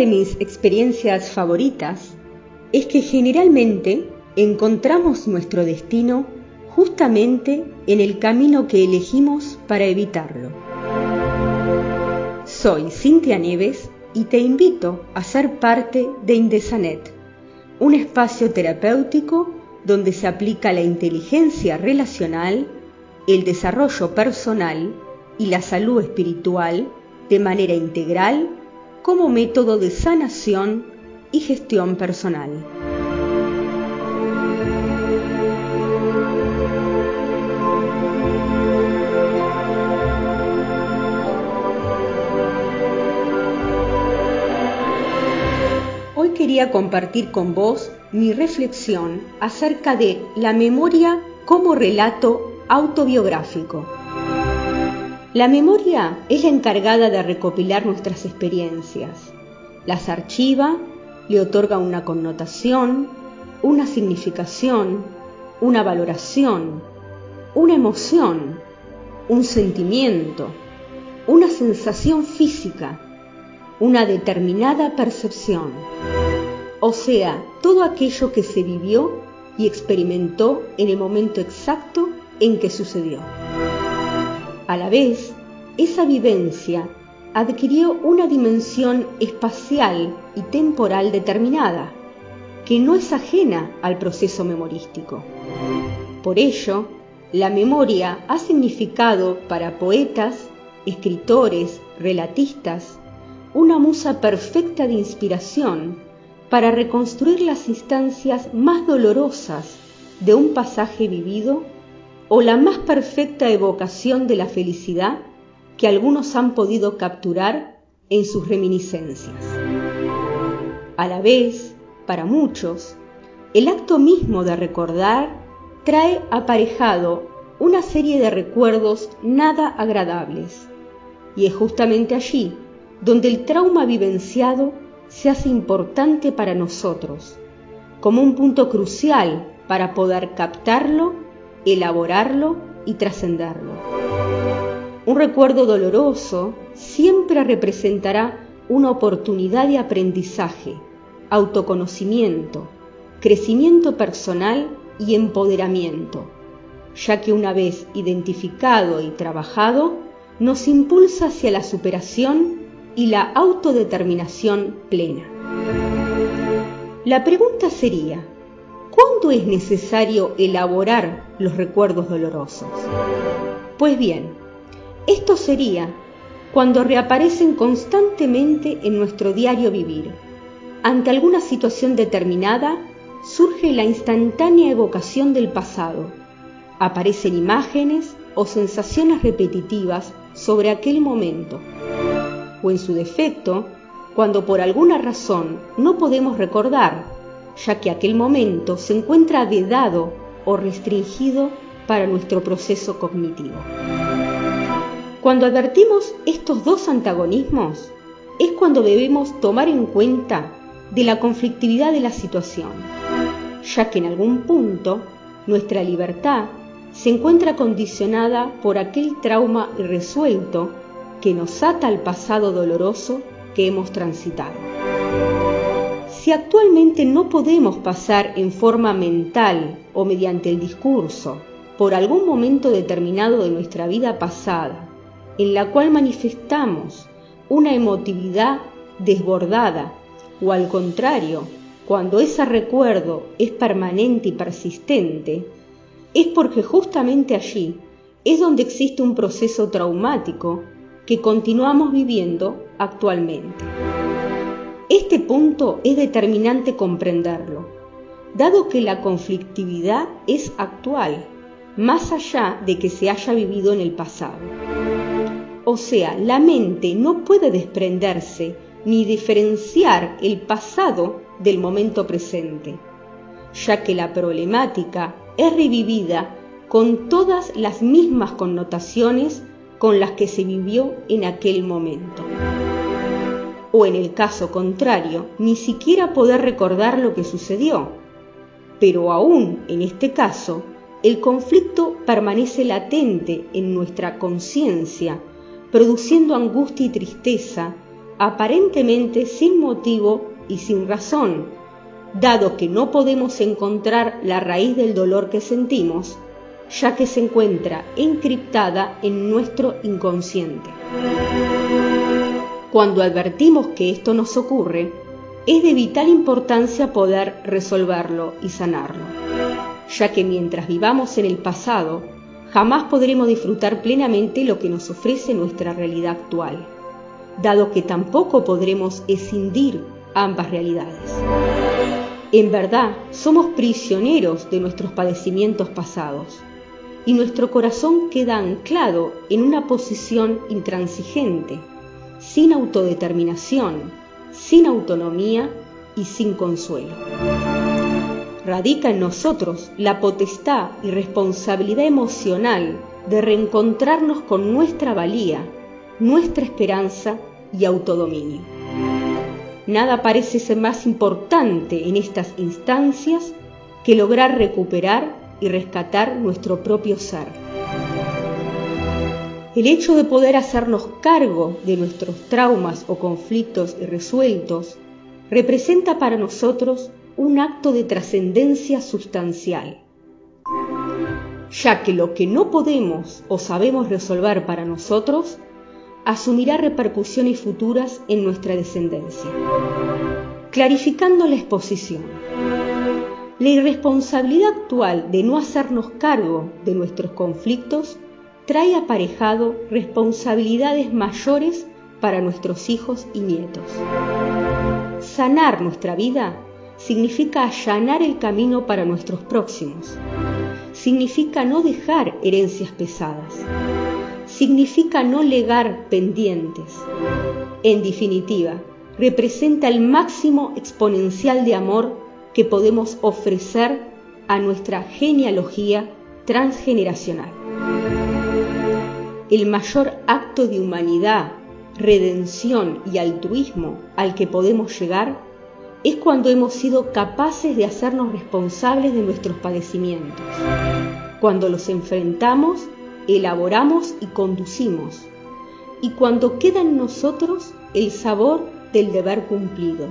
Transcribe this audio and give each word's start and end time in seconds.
de 0.00 0.06
mis 0.06 0.34
experiencias 0.40 1.30
favoritas 1.30 2.14
es 2.72 2.86
que 2.86 3.02
generalmente 3.02 4.08
encontramos 4.34 5.28
nuestro 5.28 5.62
destino 5.62 6.24
justamente 6.70 7.66
en 7.86 8.00
el 8.00 8.18
camino 8.18 8.66
que 8.66 8.82
elegimos 8.82 9.58
para 9.68 9.84
evitarlo. 9.84 10.52
Soy 12.46 12.90
Cintia 12.90 13.36
Nieves 13.36 13.90
y 14.14 14.24
te 14.24 14.38
invito 14.38 15.04
a 15.12 15.22
ser 15.22 15.58
parte 15.58 16.08
de 16.24 16.32
Indesanet, 16.32 17.12
un 17.78 17.92
espacio 17.92 18.52
terapéutico 18.52 19.52
donde 19.84 20.14
se 20.14 20.26
aplica 20.26 20.72
la 20.72 20.80
inteligencia 20.80 21.76
relacional, 21.76 22.66
el 23.28 23.44
desarrollo 23.44 24.14
personal 24.14 24.94
y 25.36 25.48
la 25.48 25.60
salud 25.60 26.00
espiritual 26.00 26.88
de 27.28 27.38
manera 27.38 27.74
integral 27.74 28.59
como 29.02 29.28
método 29.28 29.78
de 29.78 29.90
sanación 29.90 30.84
y 31.32 31.40
gestión 31.40 31.96
personal. 31.96 32.50
Hoy 46.14 46.30
quería 46.30 46.70
compartir 46.70 47.30
con 47.30 47.54
vos 47.54 47.90
mi 48.12 48.32
reflexión 48.32 49.22
acerca 49.40 49.96
de 49.96 50.20
la 50.36 50.52
memoria 50.52 51.20
como 51.46 51.74
relato 51.74 52.64
autobiográfico. 52.68 53.86
La 55.32 55.46
memoria 55.46 56.18
es 56.28 56.42
la 56.42 56.48
encargada 56.48 57.08
de 57.08 57.22
recopilar 57.22 57.86
nuestras 57.86 58.24
experiencias, 58.24 59.32
las 59.86 60.08
archiva, 60.08 60.76
le 61.28 61.40
otorga 61.40 61.78
una 61.78 62.04
connotación, 62.04 63.06
una 63.62 63.86
significación, 63.86 65.04
una 65.60 65.84
valoración, 65.84 66.82
una 67.54 67.74
emoción, 67.76 68.58
un 69.28 69.44
sentimiento, 69.44 70.48
una 71.28 71.48
sensación 71.48 72.24
física, 72.24 72.98
una 73.78 74.06
determinada 74.06 74.96
percepción, 74.96 75.70
o 76.80 76.92
sea, 76.92 77.40
todo 77.62 77.84
aquello 77.84 78.32
que 78.32 78.42
se 78.42 78.64
vivió 78.64 79.20
y 79.56 79.68
experimentó 79.68 80.64
en 80.76 80.88
el 80.88 80.96
momento 80.96 81.40
exacto 81.40 82.08
en 82.40 82.58
que 82.58 82.68
sucedió. 82.68 83.20
A 84.70 84.76
la 84.76 84.88
vez, 84.88 85.32
esa 85.78 86.04
vivencia 86.04 86.88
adquirió 87.34 87.90
una 88.04 88.28
dimensión 88.28 89.04
espacial 89.18 90.14
y 90.36 90.42
temporal 90.42 91.10
determinada, 91.10 91.90
que 92.64 92.78
no 92.78 92.94
es 92.94 93.12
ajena 93.12 93.68
al 93.82 93.98
proceso 93.98 94.44
memorístico. 94.44 95.24
Por 96.22 96.38
ello, 96.38 96.86
la 97.32 97.50
memoria 97.50 98.24
ha 98.28 98.38
significado 98.38 99.38
para 99.48 99.76
poetas, 99.80 100.36
escritores, 100.86 101.80
relatistas, 101.98 102.96
una 103.52 103.76
musa 103.80 104.20
perfecta 104.20 104.86
de 104.86 104.92
inspiración 104.92 105.98
para 106.48 106.70
reconstruir 106.70 107.40
las 107.40 107.68
instancias 107.68 108.54
más 108.54 108.86
dolorosas 108.86 109.78
de 110.20 110.34
un 110.34 110.54
pasaje 110.54 111.08
vivido 111.08 111.64
o 112.32 112.42
la 112.42 112.56
más 112.56 112.78
perfecta 112.78 113.50
evocación 113.50 114.28
de 114.28 114.36
la 114.36 114.46
felicidad 114.46 115.18
que 115.76 115.88
algunos 115.88 116.36
han 116.36 116.54
podido 116.54 116.96
capturar 116.96 117.80
en 118.08 118.24
sus 118.24 118.46
reminiscencias. 118.48 119.34
A 120.96 121.08
la 121.08 121.20
vez, 121.20 121.74
para 122.06 122.24
muchos, 122.24 122.94
el 123.52 123.66
acto 123.66 123.98
mismo 123.98 124.44
de 124.44 124.54
recordar 124.54 125.28
trae 125.82 126.20
aparejado 126.30 127.28
una 127.58 127.82
serie 127.82 128.20
de 128.20 128.30
recuerdos 128.30 129.10
nada 129.24 129.66
agradables, 129.66 130.68
y 131.34 131.46
es 131.46 131.54
justamente 131.54 132.14
allí 132.14 132.54
donde 133.00 133.26
el 133.26 133.44
trauma 133.44 133.86
vivenciado 133.86 134.72
se 135.08 135.30
hace 135.30 135.48
importante 135.48 136.30
para 136.30 136.54
nosotros, 136.54 137.36
como 138.00 138.22
un 138.22 138.36
punto 138.36 138.68
crucial 138.68 139.52
para 139.66 139.94
poder 139.94 140.34
captarlo 140.36 141.28
elaborarlo 141.64 142.56
y 142.86 142.94
trascenderlo. 142.94 143.72
Un 145.06 145.16
recuerdo 145.16 145.66
doloroso 145.66 146.54
siempre 146.74 147.42
representará 147.44 148.46
una 148.68 148.90
oportunidad 148.90 149.66
de 149.66 149.78
aprendizaje, 149.78 150.74
autoconocimiento, 151.30 152.68
crecimiento 153.20 153.96
personal 153.96 154.68
y 154.98 155.14
empoderamiento, 155.14 156.26
ya 156.94 157.20
que 157.20 157.32
una 157.32 157.52
vez 157.52 157.86
identificado 157.94 159.00
y 159.00 159.10
trabajado, 159.10 159.94
nos 160.38 160.68
impulsa 160.68 161.26
hacia 161.26 161.50
la 161.50 161.62
superación 161.62 162.60
y 162.96 163.06
la 163.06 163.22
autodeterminación 163.22 164.76
plena. 164.88 165.22
La 167.04 167.24
pregunta 167.24 167.70
sería, 167.70 168.24
¿Cuándo 169.00 169.30
es 169.30 169.46
necesario 169.46 170.34
elaborar 170.36 171.24
los 171.38 171.56
recuerdos 171.56 172.10
dolorosos? 172.10 172.68
Pues 173.78 173.98
bien, 173.98 174.34
esto 175.06 175.38
sería 175.38 175.88
cuando 176.52 176.84
reaparecen 176.84 177.54
constantemente 177.54 178.78
en 178.82 178.98
nuestro 178.98 179.32
diario 179.32 179.70
vivir. 179.70 180.12
Ante 180.82 181.08
alguna 181.08 181.40
situación 181.40 181.96
determinada, 181.96 182.76
surge 183.24 183.72
la 183.72 183.84
instantánea 183.84 184.70
evocación 184.70 185.32
del 185.32 185.48
pasado. 185.48 186.12
Aparecen 186.78 187.38
imágenes 187.38 188.14
o 188.34 188.44
sensaciones 188.44 189.22
repetitivas 189.22 190.12
sobre 190.34 190.68
aquel 190.68 191.00
momento. 191.00 191.58
O 192.62 192.70
en 192.70 192.78
su 192.78 192.92
defecto, 192.92 193.64
cuando 194.14 194.44
por 194.44 194.60
alguna 194.60 194.98
razón 194.98 195.58
no 195.78 195.96
podemos 195.96 196.36
recordar 196.36 197.19
ya 197.56 197.80
que 197.80 197.90
aquel 197.90 198.14
momento 198.14 198.76
se 198.76 198.96
encuentra 198.96 199.44
vedado 199.44 200.12
o 200.44 200.56
restringido 200.56 201.50
para 201.86 202.06
nuestro 202.06 202.42
proceso 202.42 202.98
cognitivo. 202.98 203.56
Cuando 205.20 205.46
advertimos 205.46 206.14
estos 206.24 206.64
dos 206.64 206.88
antagonismos, 206.88 207.90
es 208.38 208.52
cuando 208.52 208.82
debemos 208.82 209.38
tomar 209.40 209.68
en 209.68 209.86
cuenta 209.86 210.52
de 210.92 211.04
la 211.04 211.20
conflictividad 211.20 211.92
de 211.92 212.00
la 212.00 212.10
situación, 212.10 212.70
ya 213.62 213.90
que 213.90 213.98
en 213.98 214.06
algún 214.06 214.42
punto 214.42 215.00
nuestra 215.46 215.82
libertad 215.82 216.46
se 216.92 217.10
encuentra 217.10 217.54
condicionada 217.54 218.50
por 218.62 218.78
aquel 218.78 219.20
trauma 219.20 219.68
irresuelto 219.78 220.70
que 221.20 221.34
nos 221.34 221.62
ata 221.62 221.86
al 221.86 222.00
pasado 222.00 222.52
doloroso 222.52 223.20
que 223.54 223.66
hemos 223.66 223.92
transitado. 223.92 224.79
Si 226.30 226.34
actualmente 226.34 227.04
no 227.04 227.28
podemos 227.28 227.78
pasar 227.78 228.34
en 228.36 228.52
forma 228.52 228.92
mental 228.92 229.80
o 229.94 230.04
mediante 230.04 230.48
el 230.48 230.60
discurso 230.60 231.38
por 231.76 231.92
algún 231.92 232.24
momento 232.24 232.70
determinado 232.70 233.42
de 233.42 233.50
nuestra 233.50 233.88
vida 233.88 234.20
pasada, 234.20 234.88
en 235.38 235.54
la 235.54 235.72
cual 235.72 235.90
manifestamos 235.90 237.08
una 237.48 237.74
emotividad 237.74 238.60
desbordada, 239.00 239.92
o 240.40 240.52
al 240.52 240.68
contrario, 240.68 241.48
cuando 241.84 242.20
ese 242.20 242.44
recuerdo 242.44 243.24
es 243.36 243.50
permanente 243.50 244.28
y 244.28 244.32
persistente, 244.32 245.44
es 246.14 246.28
porque 246.28 246.62
justamente 246.62 247.34
allí 247.34 247.74
es 248.24 248.38
donde 248.38 248.62
existe 248.62 249.02
un 249.02 249.16
proceso 249.16 249.68
traumático 249.68 250.62
que 251.06 251.20
continuamos 251.20 251.90
viviendo 251.90 252.66
actualmente. 252.78 253.64
Este 254.90 255.20
punto 255.20 255.78
es 255.84 255.94
determinante 255.94 256.74
comprenderlo, 256.74 257.68
dado 258.34 258.68
que 258.68 258.80
la 258.80 259.02
conflictividad 259.02 260.08
es 260.26 260.52
actual, 260.58 261.24
más 261.76 262.10
allá 262.10 262.60
de 262.66 262.76
que 262.76 262.90
se 262.90 263.08
haya 263.08 263.32
vivido 263.32 263.72
en 263.72 263.82
el 263.82 263.92
pasado. 263.92 264.40
O 265.64 265.76
sea, 265.76 266.18
la 266.18 266.40
mente 266.40 266.96
no 266.96 267.22
puede 267.22 267.52
desprenderse 267.52 268.56
ni 268.84 269.04
diferenciar 269.04 270.16
el 270.22 270.40
pasado 270.40 271.20
del 271.38 271.58
momento 271.58 272.08
presente, 272.08 272.76
ya 273.64 273.84
que 273.84 273.94
la 273.94 274.12
problemática 274.12 275.14
es 275.36 275.52
revivida 275.52 276.34
con 276.66 277.08
todas 277.08 277.54
las 277.54 277.80
mismas 277.80 278.32
connotaciones 278.32 279.44
con 279.78 280.00
las 280.00 280.10
que 280.10 280.26
se 280.26 280.42
vivió 280.42 280.96
en 281.08 281.26
aquel 281.26 281.62
momento 281.62 282.24
o 283.72 283.86
en 283.86 283.94
el 283.94 284.14
caso 284.14 284.50
contrario, 284.50 285.26
ni 285.38 285.56
siquiera 285.56 286.12
poder 286.12 286.42
recordar 286.42 286.98
lo 286.98 287.14
que 287.14 287.24
sucedió. 287.24 287.88
Pero 288.78 289.12
aún 289.12 289.64
en 289.68 289.82
este 289.82 290.12
caso, 290.12 290.62
el 291.02 291.20
conflicto 291.20 291.96
permanece 292.04 292.64
latente 292.64 293.46
en 293.52 293.74
nuestra 293.74 294.18
conciencia, 294.18 295.20
produciendo 295.70 296.34
angustia 296.34 296.86
y 296.86 296.90
tristeza 296.90 297.74
aparentemente 298.18 299.24
sin 299.24 299.60
motivo 299.60 300.32
y 300.46 300.58
sin 300.58 300.86
razón, 300.86 301.46
dado 302.20 302.58
que 302.58 302.68
no 302.68 302.90
podemos 302.90 303.40
encontrar 303.40 304.20
la 304.22 304.40
raíz 304.40 304.76
del 304.76 304.92
dolor 304.92 305.30
que 305.30 305.40
sentimos, 305.40 306.18
ya 306.70 306.96
que 306.96 307.06
se 307.06 307.20
encuentra 307.20 307.84
encriptada 307.96 308.98
en 309.02 309.30
nuestro 309.30 309.76
inconsciente. 309.82 310.68
Cuando 312.72 313.02
advertimos 313.02 313.68
que 313.68 313.90
esto 313.90 314.14
nos 314.14 314.36
ocurre, 314.36 314.92
es 315.44 315.62
de 315.64 315.74
vital 315.74 316.08
importancia 316.08 316.92
poder 316.92 317.40
resolverlo 317.44 318.34
y 318.42 318.48
sanarlo, 318.48 319.02
ya 319.88 320.12
que 320.12 320.22
mientras 320.22 320.68
vivamos 320.68 321.18
en 321.18 321.24
el 321.24 321.38
pasado, 321.38 322.02
jamás 322.52 322.84
podremos 322.84 323.26
disfrutar 323.26 323.82
plenamente 323.82 324.44
lo 324.44 324.60
que 324.60 324.68
nos 324.68 324.88
ofrece 324.88 325.34
nuestra 325.34 325.72
realidad 325.72 326.12
actual, 326.12 326.64
dado 327.42 327.72
que 327.72 327.82
tampoco 327.82 328.44
podremos 328.44 329.02
escindir 329.08 329.82
ambas 330.14 330.52
realidades. 330.52 331.10
En 332.30 332.52
verdad, 332.52 332.96
somos 333.10 333.46
prisioneros 333.56 334.48
de 334.48 334.60
nuestros 334.60 334.92
padecimientos 334.92 335.68
pasados 335.70 336.38
y 337.04 337.14
nuestro 337.14 337.50
corazón 337.50 338.10
queda 338.10 338.36
anclado 338.36 339.12
en 339.28 339.42
una 339.42 339.66
posición 339.66 340.38
intransigente, 340.50 341.58
sin 342.20 342.52
autodeterminación, 342.52 343.90
sin 344.30 344.66
autonomía 344.66 345.50
y 345.96 346.04
sin 346.04 346.34
consuelo. 346.34 346.94
Radica 348.46 348.90
en 348.90 349.00
nosotros 349.00 349.70
la 349.76 350.00
potestad 350.00 350.70
y 350.82 350.90
responsabilidad 350.90 351.84
emocional 351.84 352.78
de 353.08 353.20
reencontrarnos 353.20 354.20
con 354.20 354.52
nuestra 354.52 354.94
valía, 354.94 355.44
nuestra 355.98 356.44
esperanza 356.44 357.18
y 357.58 357.64
autodominio. 357.64 358.40
Nada 359.66 360.02
parece 360.02 360.38
ser 360.38 360.56
más 360.56 360.86
importante 360.86 361.88
en 361.88 361.96
estas 361.96 362.34
instancias 362.38 363.32
que 363.84 363.94
lograr 363.94 364.36
recuperar 364.36 365.14
y 365.40 365.48
rescatar 365.48 366.16
nuestro 366.16 366.62
propio 366.62 366.98
ser. 366.98 367.26
El 369.56 369.66
hecho 369.66 369.96
de 369.96 370.04
poder 370.04 370.36
hacernos 370.36 370.88
cargo 371.00 371.58
de 371.66 371.76
nuestros 371.76 372.14
traumas 372.28 372.84
o 372.86 373.00
conflictos 373.00 373.76
irresueltos 373.80 374.78
representa 375.28 375.98
para 375.98 376.16
nosotros 376.16 376.90
un 377.16 377.40
acto 377.40 377.72
de 377.72 377.82
trascendencia 377.82 378.80
sustancial, 378.80 379.82
ya 381.50 381.82
que 381.82 381.92
lo 381.92 382.14
que 382.14 382.28
no 382.28 382.52
podemos 382.52 383.24
o 383.26 383.38
sabemos 383.38 383.88
resolver 383.88 384.46
para 384.46 384.64
nosotros 384.64 385.38
asumirá 386.04 386.56
repercusiones 386.56 387.40
futuras 387.40 388.00
en 388.06 388.22
nuestra 388.22 388.54
descendencia. 388.54 389.30
Clarificando 390.52 391.26
la 391.26 391.34
exposición. 391.34 392.04
La 393.40 393.48
irresponsabilidad 393.48 394.50
actual 394.50 395.10
de 395.10 395.24
no 395.24 395.38
hacernos 395.38 395.90
cargo 395.98 396.52
de 396.64 396.74
nuestros 396.76 397.12
conflictos 397.12 397.98
trae 398.50 398.74
aparejado 398.74 399.54
responsabilidades 399.70 400.92
mayores 400.92 401.68
para 402.00 402.20
nuestros 402.20 402.68
hijos 402.68 403.06
y 403.14 403.20
nietos. 403.20 403.62
Sanar 404.98 405.62
nuestra 405.62 405.94
vida 405.94 406.36
significa 406.76 407.44
allanar 407.44 408.02
el 408.02 408.18
camino 408.18 408.66
para 408.66 408.84
nuestros 408.84 409.20
próximos. 409.20 409.96
Significa 410.72 411.44
no 411.44 411.62
dejar 411.62 412.18
herencias 412.24 412.72
pesadas 412.72 413.38
significa 414.26 415.02
no 415.02 415.22
legar 415.22 415.88
pendientes. 415.90 416.74
En 417.62 417.82
definitiva, 417.82 418.54
representa 418.98 419.68
el 419.68 419.80
máximo 419.80 420.54
exponencial 420.56 421.44
de 421.44 421.54
amor 421.54 421.94
que 422.32 422.44
podemos 422.44 422.96
ofrecer 423.02 423.82
a 424.28 424.38
nuestra 424.38 424.82
genealogía 424.82 425.90
transgeneracional. 426.24 427.99
El 429.30 429.46
mayor 429.46 429.92
acto 430.08 430.48
de 430.48 430.58
humanidad, 430.60 431.30
redención 431.78 432.82
y 432.92 432.98
altruismo 432.98 433.78
al 433.94 434.16
que 434.16 434.26
podemos 434.26 434.76
llegar 434.80 435.20
es 435.84 435.94
cuando 435.96 436.30
hemos 436.30 436.52
sido 436.52 436.92
capaces 436.92 437.56
de 437.56 437.64
hacernos 437.64 438.10
responsables 438.10 438.92
de 438.92 439.02
nuestros 439.02 439.36
padecimientos, 439.36 440.26
cuando 441.20 441.48
los 441.48 441.68
enfrentamos 441.68 442.66
elaboramos 443.06 443.94
y 444.00 444.06
conducimos, 444.06 445.02
y 445.80 445.90
cuando 445.90 446.40
queda 446.40 446.62
en 446.62 446.76
nosotros 446.76 447.52
el 447.72 447.92
sabor 447.92 448.48
del 448.72 448.90
deber 448.90 449.26
cumplido, 449.26 449.86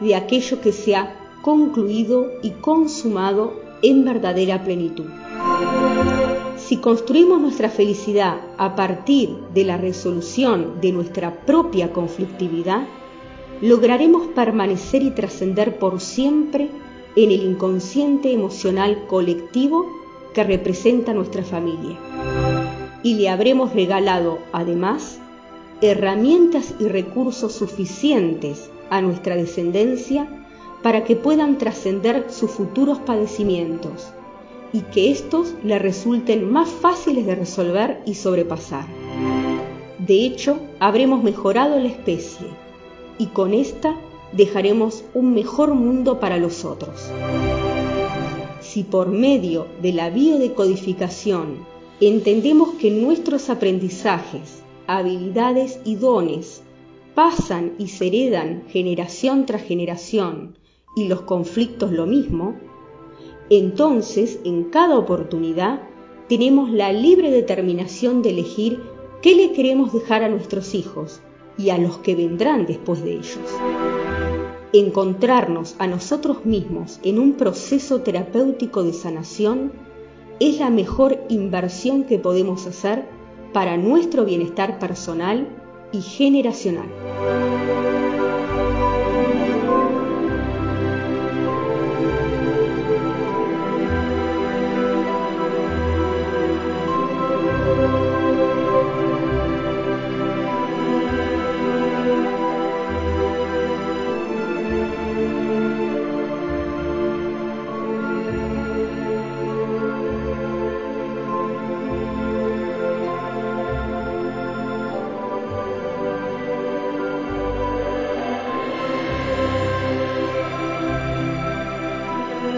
de 0.00 0.14
aquello 0.14 0.62
que 0.62 0.72
se 0.72 0.96
ha 0.96 1.14
concluido 1.42 2.30
y 2.42 2.52
consumado 2.52 3.60
en 3.82 4.06
verdadera 4.06 4.64
plenitud. 4.64 5.04
Si 6.66 6.78
construimos 6.78 7.42
nuestra 7.42 7.68
felicidad 7.68 8.40
a 8.56 8.74
partir 8.74 9.36
de 9.52 9.64
la 9.64 9.76
resolución 9.76 10.80
de 10.80 10.92
nuestra 10.92 11.44
propia 11.44 11.92
conflictividad, 11.92 12.86
lograremos 13.60 14.28
permanecer 14.28 15.02
y 15.02 15.10
trascender 15.10 15.78
por 15.78 16.00
siempre 16.00 16.70
en 17.16 17.30
el 17.32 17.42
inconsciente 17.42 18.32
emocional 18.32 19.06
colectivo 19.08 19.84
que 20.32 20.42
representa 20.42 21.12
nuestra 21.12 21.44
familia. 21.44 21.98
Y 23.02 23.16
le 23.16 23.28
habremos 23.28 23.74
regalado, 23.74 24.38
además, 24.50 25.18
herramientas 25.82 26.76
y 26.80 26.88
recursos 26.88 27.52
suficientes 27.52 28.70
a 28.88 29.02
nuestra 29.02 29.36
descendencia 29.36 30.46
para 30.82 31.04
que 31.04 31.14
puedan 31.14 31.58
trascender 31.58 32.24
sus 32.30 32.50
futuros 32.50 33.00
padecimientos 33.00 34.14
y 34.74 34.82
que 34.82 35.10
éstos 35.10 35.54
le 35.64 35.78
resulten 35.78 36.52
más 36.52 36.68
fáciles 36.68 37.24
de 37.24 37.34
resolver 37.34 38.02
y 38.04 38.12
sobrepasar. 38.12 38.84
De 39.98 40.26
hecho, 40.26 40.58
habremos 40.80 41.22
mejorado 41.22 41.78
la 41.78 41.88
especie 41.88 42.48
y 43.16 43.28
con 43.28 43.54
esta 43.54 43.96
dejaremos 44.32 45.04
un 45.14 45.32
mejor 45.32 45.72
mundo 45.72 46.20
para 46.20 46.36
los 46.36 46.66
otros 46.66 47.10
si 48.74 48.82
por 48.82 49.06
medio 49.06 49.68
de 49.82 49.92
la 49.92 50.10
biodecodificación 50.10 51.64
entendemos 52.00 52.70
que 52.70 52.90
nuestros 52.90 53.48
aprendizajes, 53.48 54.64
habilidades 54.88 55.78
y 55.84 55.94
dones 55.94 56.64
pasan 57.14 57.74
y 57.78 57.86
se 57.86 58.08
heredan 58.08 58.64
generación 58.66 59.46
tras 59.46 59.62
generación 59.62 60.58
y 60.96 61.06
los 61.06 61.20
conflictos 61.20 61.92
lo 61.92 62.06
mismo, 62.06 62.56
entonces 63.50 64.38
en 64.44 64.64
cada 64.64 64.98
oportunidad 64.98 65.82
tenemos 66.28 66.70
la 66.70 66.92
libre 66.92 67.30
determinación 67.30 68.22
de 68.22 68.30
elegir 68.30 68.82
qué 69.22 69.34
le 69.34 69.52
queremos 69.52 69.92
dejar 69.92 70.22
a 70.22 70.28
nuestros 70.28 70.74
hijos 70.74 71.20
y 71.58 71.70
a 71.70 71.78
los 71.78 71.98
que 71.98 72.14
vendrán 72.14 72.66
después 72.66 73.04
de 73.04 73.12
ellos 73.12 73.50
encontrarnos 74.74 75.76
a 75.78 75.86
nosotros 75.86 76.44
mismos 76.44 76.98
en 77.04 77.20
un 77.20 77.34
proceso 77.34 78.00
terapéutico 78.00 78.82
de 78.82 78.92
sanación 78.92 79.72
es 80.40 80.58
la 80.58 80.68
mejor 80.68 81.20
inversión 81.28 82.02
que 82.02 82.18
podemos 82.18 82.66
hacer 82.66 83.04
para 83.52 83.76
nuestro 83.76 84.24
bienestar 84.24 84.80
personal 84.80 85.46
y 85.92 86.02
generacional. 86.02 86.88